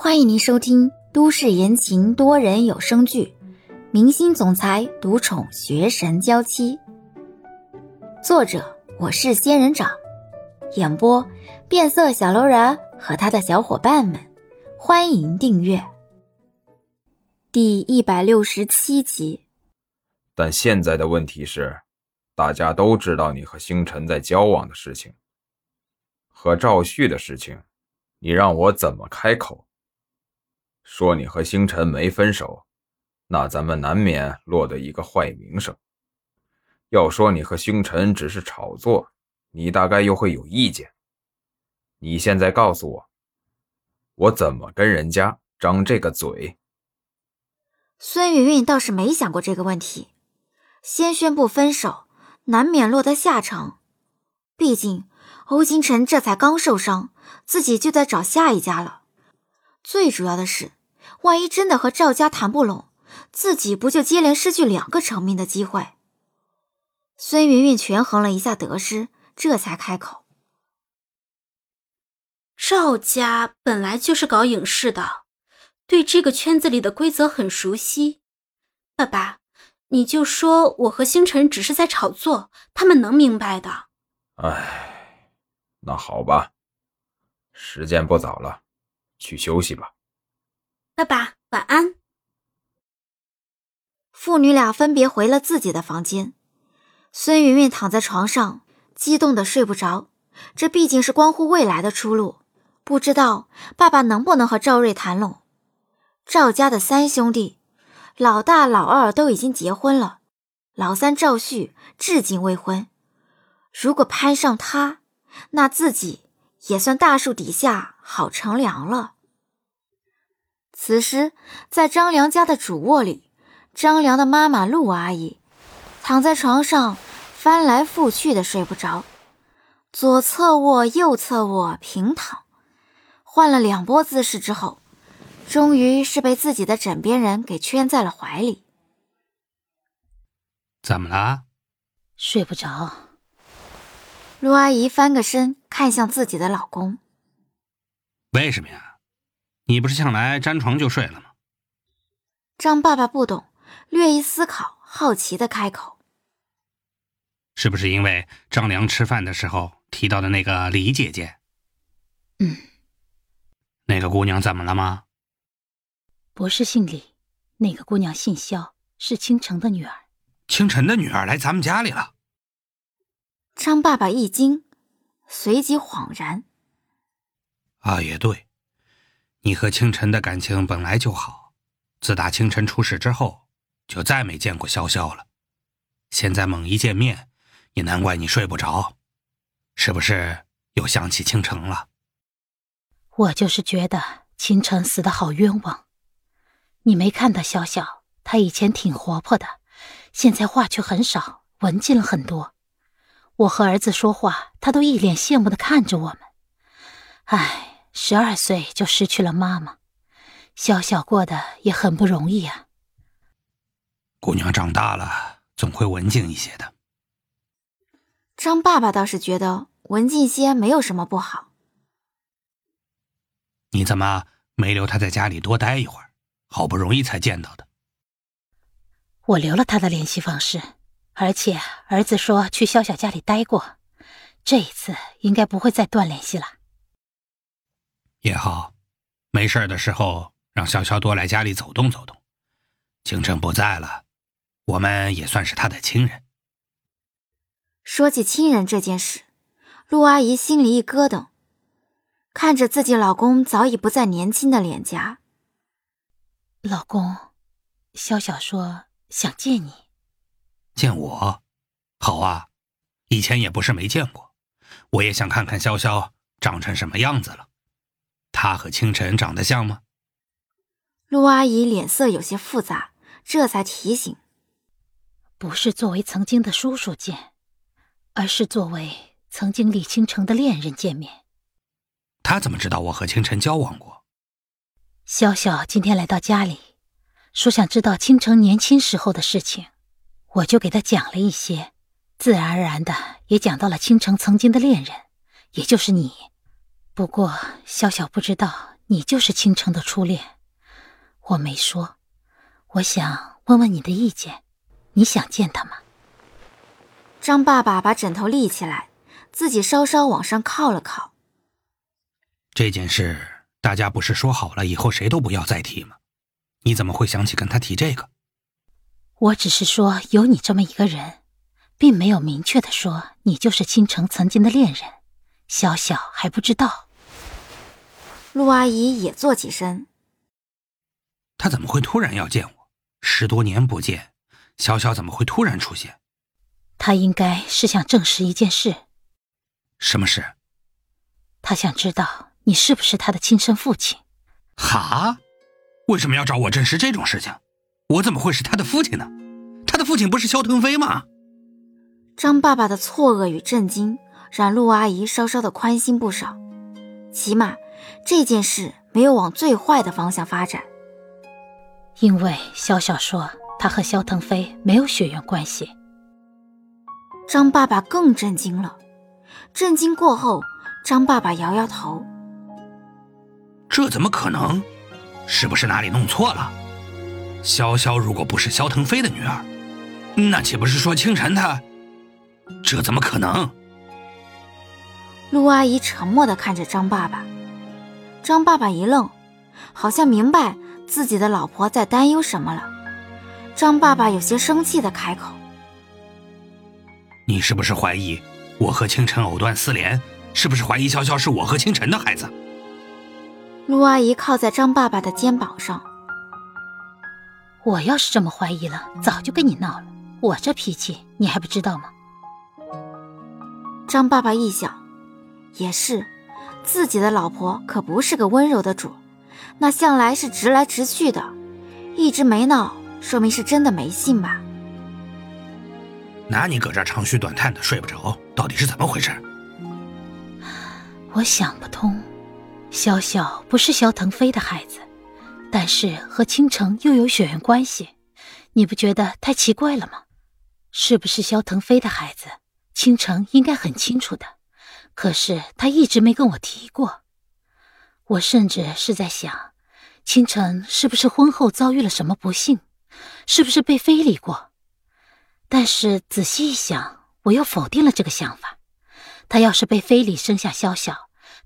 [0.00, 3.24] 欢迎您收听都市言情多人有声剧
[3.90, 6.76] 《明星总裁独宠学神娇妻》，
[8.22, 9.90] 作者我是仙人掌，
[10.76, 11.28] 演播
[11.68, 14.20] 变色小楼人和他的小伙伴们。
[14.78, 15.84] 欢迎订阅
[17.50, 19.46] 第一百六十七集。
[20.32, 21.76] 但现在的问题是，
[22.36, 25.12] 大家都知道你和星辰在交往的事情，
[26.28, 27.60] 和赵旭的事情，
[28.20, 29.64] 你让我怎么开口？
[30.90, 32.64] 说你和星辰没分手，
[33.26, 35.76] 那咱们难免落得一个坏名声。
[36.88, 39.12] 要说你和星辰只是炒作，
[39.50, 40.92] 你大概又会有意见。
[41.98, 43.10] 你现在告诉我，
[44.14, 46.56] 我怎么跟人家张这个嘴？
[47.98, 50.08] 孙云云倒是没想过这个问题，
[50.82, 52.06] 先宣布分手，
[52.44, 53.80] 难免落得下场。
[54.56, 55.06] 毕竟
[55.48, 57.10] 欧星辰这才刚受伤，
[57.44, 59.02] 自己就在找下一家了。
[59.84, 60.72] 最主要的是。
[61.22, 62.88] 万一真的和赵家谈不拢，
[63.32, 65.88] 自己不就接连失去两个成名的机会？
[67.16, 70.24] 孙云云权衡了一下得失，这才开口
[72.56, 75.22] ：“赵家本来就是搞影视的，
[75.88, 78.20] 对这个圈子里的规则很熟悉。
[78.94, 79.38] 爸爸，
[79.88, 83.86] 你就说我和星辰只是在炒作，他们能明白的。”
[84.38, 85.26] 哎，
[85.80, 86.52] 那好吧，
[87.52, 88.62] 时间不早了，
[89.18, 89.92] 去休息吧。
[90.98, 91.94] 爸爸，晚安。
[94.10, 96.32] 父女俩分别回了自己的房间。
[97.12, 98.62] 孙云云躺在床上，
[98.96, 100.08] 激动的睡不着。
[100.56, 102.40] 这毕竟是关乎未来的出路，
[102.82, 105.40] 不知道爸爸能不能和赵瑞谈拢。
[106.26, 107.60] 赵家的三兄弟，
[108.16, 110.18] 老大、老二都已经结婚了，
[110.74, 112.88] 老三赵旭至今未婚。
[113.72, 114.98] 如果攀上他，
[115.50, 116.22] 那自己
[116.66, 119.12] 也算大树底下好乘凉了。
[120.80, 121.32] 此时，
[121.68, 123.28] 在张良家的主卧里，
[123.74, 125.40] 张良的妈妈陆阿姨
[126.04, 126.96] 躺在床上
[127.34, 129.04] 翻来覆去的睡不着，
[129.92, 132.44] 左侧卧、右侧卧平躺，
[133.24, 134.80] 换了两波姿势之后，
[135.48, 138.64] 终于是被自己的枕边人给圈在了怀里。
[140.80, 141.42] 怎么了？
[142.16, 142.92] 睡不着。
[144.38, 146.98] 陆阿姨翻个身，看向自己的老公。
[148.30, 148.87] 为什么呀？
[149.68, 151.32] 你不是向来沾床就睡了吗？
[152.56, 153.46] 张爸爸不懂，
[153.90, 155.98] 略一思考，好奇的开口
[157.54, 161.36] ：“是不是因为张良吃饭的时候提到的那个李姐姐
[162.40, 162.56] ？”“嗯。
[163.86, 165.04] ”“那个姑娘怎么了吗
[166.34, 167.14] ？”“不是姓李，
[167.58, 170.06] 那个姑娘姓肖，是倾城的女儿。
[170.48, 172.14] ”“倾城的女儿来咱们家里了。”
[173.54, 174.64] 张爸爸一惊，
[175.28, 176.44] 随即恍然
[177.80, 178.46] ：“啊，也对。”
[179.48, 181.54] 你和清晨的感情本来就好，
[182.02, 183.48] 自打清晨出事之后，
[183.86, 185.24] 就再没见过潇潇了。
[186.10, 187.30] 现在猛一见面，
[187.72, 188.98] 也难怪你睡不着，
[189.74, 190.44] 是不是
[190.74, 191.88] 又想起清晨了？
[193.16, 195.86] 我就是觉得清晨死的好冤枉。
[196.82, 199.46] 你没看到潇潇，她以前挺活泼的，
[200.12, 202.54] 现在话却很少，文静了很多。
[203.36, 206.18] 我和儿子说话，他都一脸羡慕的看着我们。
[207.24, 207.67] 唉。
[208.00, 209.78] 十二岁就失去了妈妈，
[210.54, 212.68] 小小过得也很不容易啊。
[214.20, 216.74] 姑娘长大了，总会文静一些的。
[218.36, 221.48] 张爸爸倒是觉得文静些没有什么不好。
[223.72, 226.12] 你怎么没留他在家里多待一会儿？
[226.46, 227.66] 好不容易才见到的。
[229.26, 230.62] 我留了他的联系方式，
[231.14, 233.76] 而且儿子说去小小家里待过，
[234.44, 236.46] 这一次应该不会再断联系了。
[238.20, 238.74] 也好，
[239.30, 242.16] 没事的时候让潇潇多来家里走动走动。
[243.04, 244.04] 清晨不在了，
[244.64, 246.24] 我们也算是他的亲人。
[247.84, 249.22] 说起亲人这件事，
[249.88, 251.28] 陆阿姨心里一咯噔，
[252.34, 255.20] 看着自己老公早已不再年轻的脸颊。
[256.60, 257.16] 老公，
[257.94, 259.72] 潇潇说想见你。
[260.74, 261.42] 见我？
[261.98, 262.48] 好啊，
[263.08, 264.34] 以前也不是没见过，
[264.90, 266.10] 我也想看看潇潇
[266.40, 267.47] 长成什么样子了。
[268.40, 269.80] 他和清晨长得像吗？
[271.08, 272.92] 陆阿姨脸色有些复杂，
[273.24, 274.14] 这才提醒
[275.38, 277.32] ：“不是作为曾经的叔叔见，
[278.14, 281.24] 而是作为曾经李倾城的恋人见面。”
[282.22, 284.04] 他怎么知道我和清晨交往过？
[285.04, 286.60] 小小今天来到家里，
[287.32, 289.66] 说想知道倾城年轻时候的事情，
[290.34, 291.72] 我就给他讲了一些，
[292.16, 292.94] 自然而然的
[293.26, 294.94] 也讲到了倾城曾经的恋人，
[295.54, 296.12] 也就是你。
[296.98, 297.32] 不过，
[297.64, 300.20] 小小不知道你就是倾城的初恋，
[301.28, 301.94] 我没说。
[302.70, 304.42] 我想问问你的意见，
[304.94, 305.76] 你想见他吗？
[307.20, 308.88] 张爸爸把枕头立起来，
[309.30, 311.12] 自己稍稍往上靠了靠。
[312.52, 315.98] 这件事大家不是说好了以后谁都不要再提吗？
[316.64, 318.10] 你怎么会想起跟他提这个？
[319.20, 321.20] 我只是说有你这么一个人，
[321.78, 324.82] 并没有明确的说你就是倾城曾经的恋人。
[325.46, 326.87] 小小还不知道。
[328.32, 329.86] 陆阿姨也坐起身。
[331.36, 332.68] 他怎么会突然要见我？
[333.00, 334.12] 十多年不见，
[334.56, 335.98] 小小怎么会突然出现？
[336.78, 338.74] 他应该是想证实一件事。
[339.78, 340.34] 什么事？
[341.42, 343.98] 他想知道你是不是他的亲生父亲。
[344.56, 345.18] 哈？
[345.86, 347.32] 为什么要找我证实这种事情？
[347.88, 349.08] 我怎么会是他的父亲呢？
[349.66, 351.04] 他的父亲不是萧腾飞吗？
[352.16, 353.96] 张爸爸的错愕与震惊
[354.30, 356.36] 让陆阿姨稍稍的宽心不少，
[357.12, 357.56] 起码
[358.04, 360.62] 这件事没有往最坏的方向发展。
[362.00, 363.28] 因为小小说
[363.58, 365.70] 他和萧腾飞没有血缘关系。
[367.28, 368.76] 张爸爸更震惊了，
[369.52, 370.40] 震惊过后，
[370.84, 372.04] 张爸爸摇摇头
[373.68, 374.62] ：“这怎么可能？
[375.26, 376.50] 是不是哪里弄错了？
[377.42, 379.44] 潇潇如果不是萧腾飞的女儿，
[380.16, 381.60] 那岂不是说清晨他？
[382.64, 383.50] 这怎么可能？”
[385.30, 387.22] 陆阿姨沉默的看着张爸爸，
[388.28, 389.08] 张爸爸一愣，
[389.72, 390.54] 好像明白。
[390.86, 392.62] 自己的老婆在担忧什么了？
[393.54, 395.32] 张爸爸有些生气的开口
[397.26, 398.20] ：“你是不是怀疑
[398.58, 399.98] 我和清晨藕断丝连？
[400.34, 402.30] 是不是怀疑潇潇是我和清晨的孩子？”
[403.66, 405.80] 陆阿姨靠在张爸爸的肩膀上
[407.64, 409.84] ：“我要是这么怀疑了，早就跟你闹了。
[410.20, 411.84] 我这脾气你还不知道吗？”
[413.88, 414.70] 张爸爸一想，
[415.54, 416.06] 也是，
[416.68, 418.92] 自己的老婆可不是个温柔的主。
[419.58, 421.24] 那向来是直来直去的，
[421.96, 424.38] 一直没闹，说明是真的没信吧？
[426.28, 429.10] 那你搁这长吁短叹的睡不着，到底是怎么回事？
[431.14, 431.98] 我想不通，
[432.70, 434.78] 潇潇不是萧腾飞的孩子，
[435.50, 437.88] 但是和倾城又有血缘关系，
[438.52, 440.02] 你不觉得太奇怪了吗？
[440.70, 442.26] 是不是萧腾飞的孩子，
[442.74, 444.26] 倾城应该很清楚的，
[444.98, 447.02] 可是他一直没跟我提过。
[448.04, 449.52] 我甚至是在想，
[450.04, 452.58] 清晨是不是婚后遭遇了什么不幸，
[453.24, 454.50] 是不是被非礼过？
[455.48, 458.58] 但是仔细一想，我又否定了这个想法。
[459.28, 460.96] 他要是被非礼生下潇潇，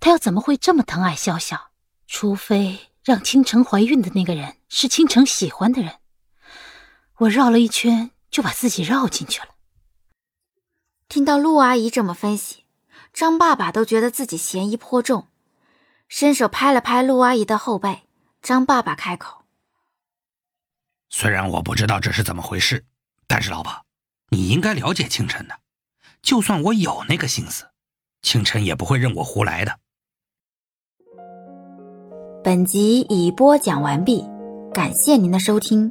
[0.01, 1.61] 他又怎么会这么疼爱潇潇？
[2.07, 5.97] 除非让倾城怀孕的那个人是倾城喜欢的人。
[7.19, 9.49] 我绕了一圈，就把自己绕进去了。
[11.07, 12.62] 听到陆阿姨这么分析，
[13.13, 15.29] 张爸爸都觉得自己嫌疑颇重。
[16.09, 18.03] 伸手拍了拍陆阿姨的后背，
[18.43, 19.45] 张爸爸开口
[21.09, 22.85] ：“虽然我不知道这是怎么回事，
[23.27, 23.73] 但是老婆，
[24.29, 25.59] 你应该了解清晨的。
[26.21, 27.71] 就算我有那个心思，
[28.21, 29.79] 清晨也不会任我胡来的。”
[32.45, 34.23] 本集已播讲完毕，
[34.75, 35.91] 感谢您的收听。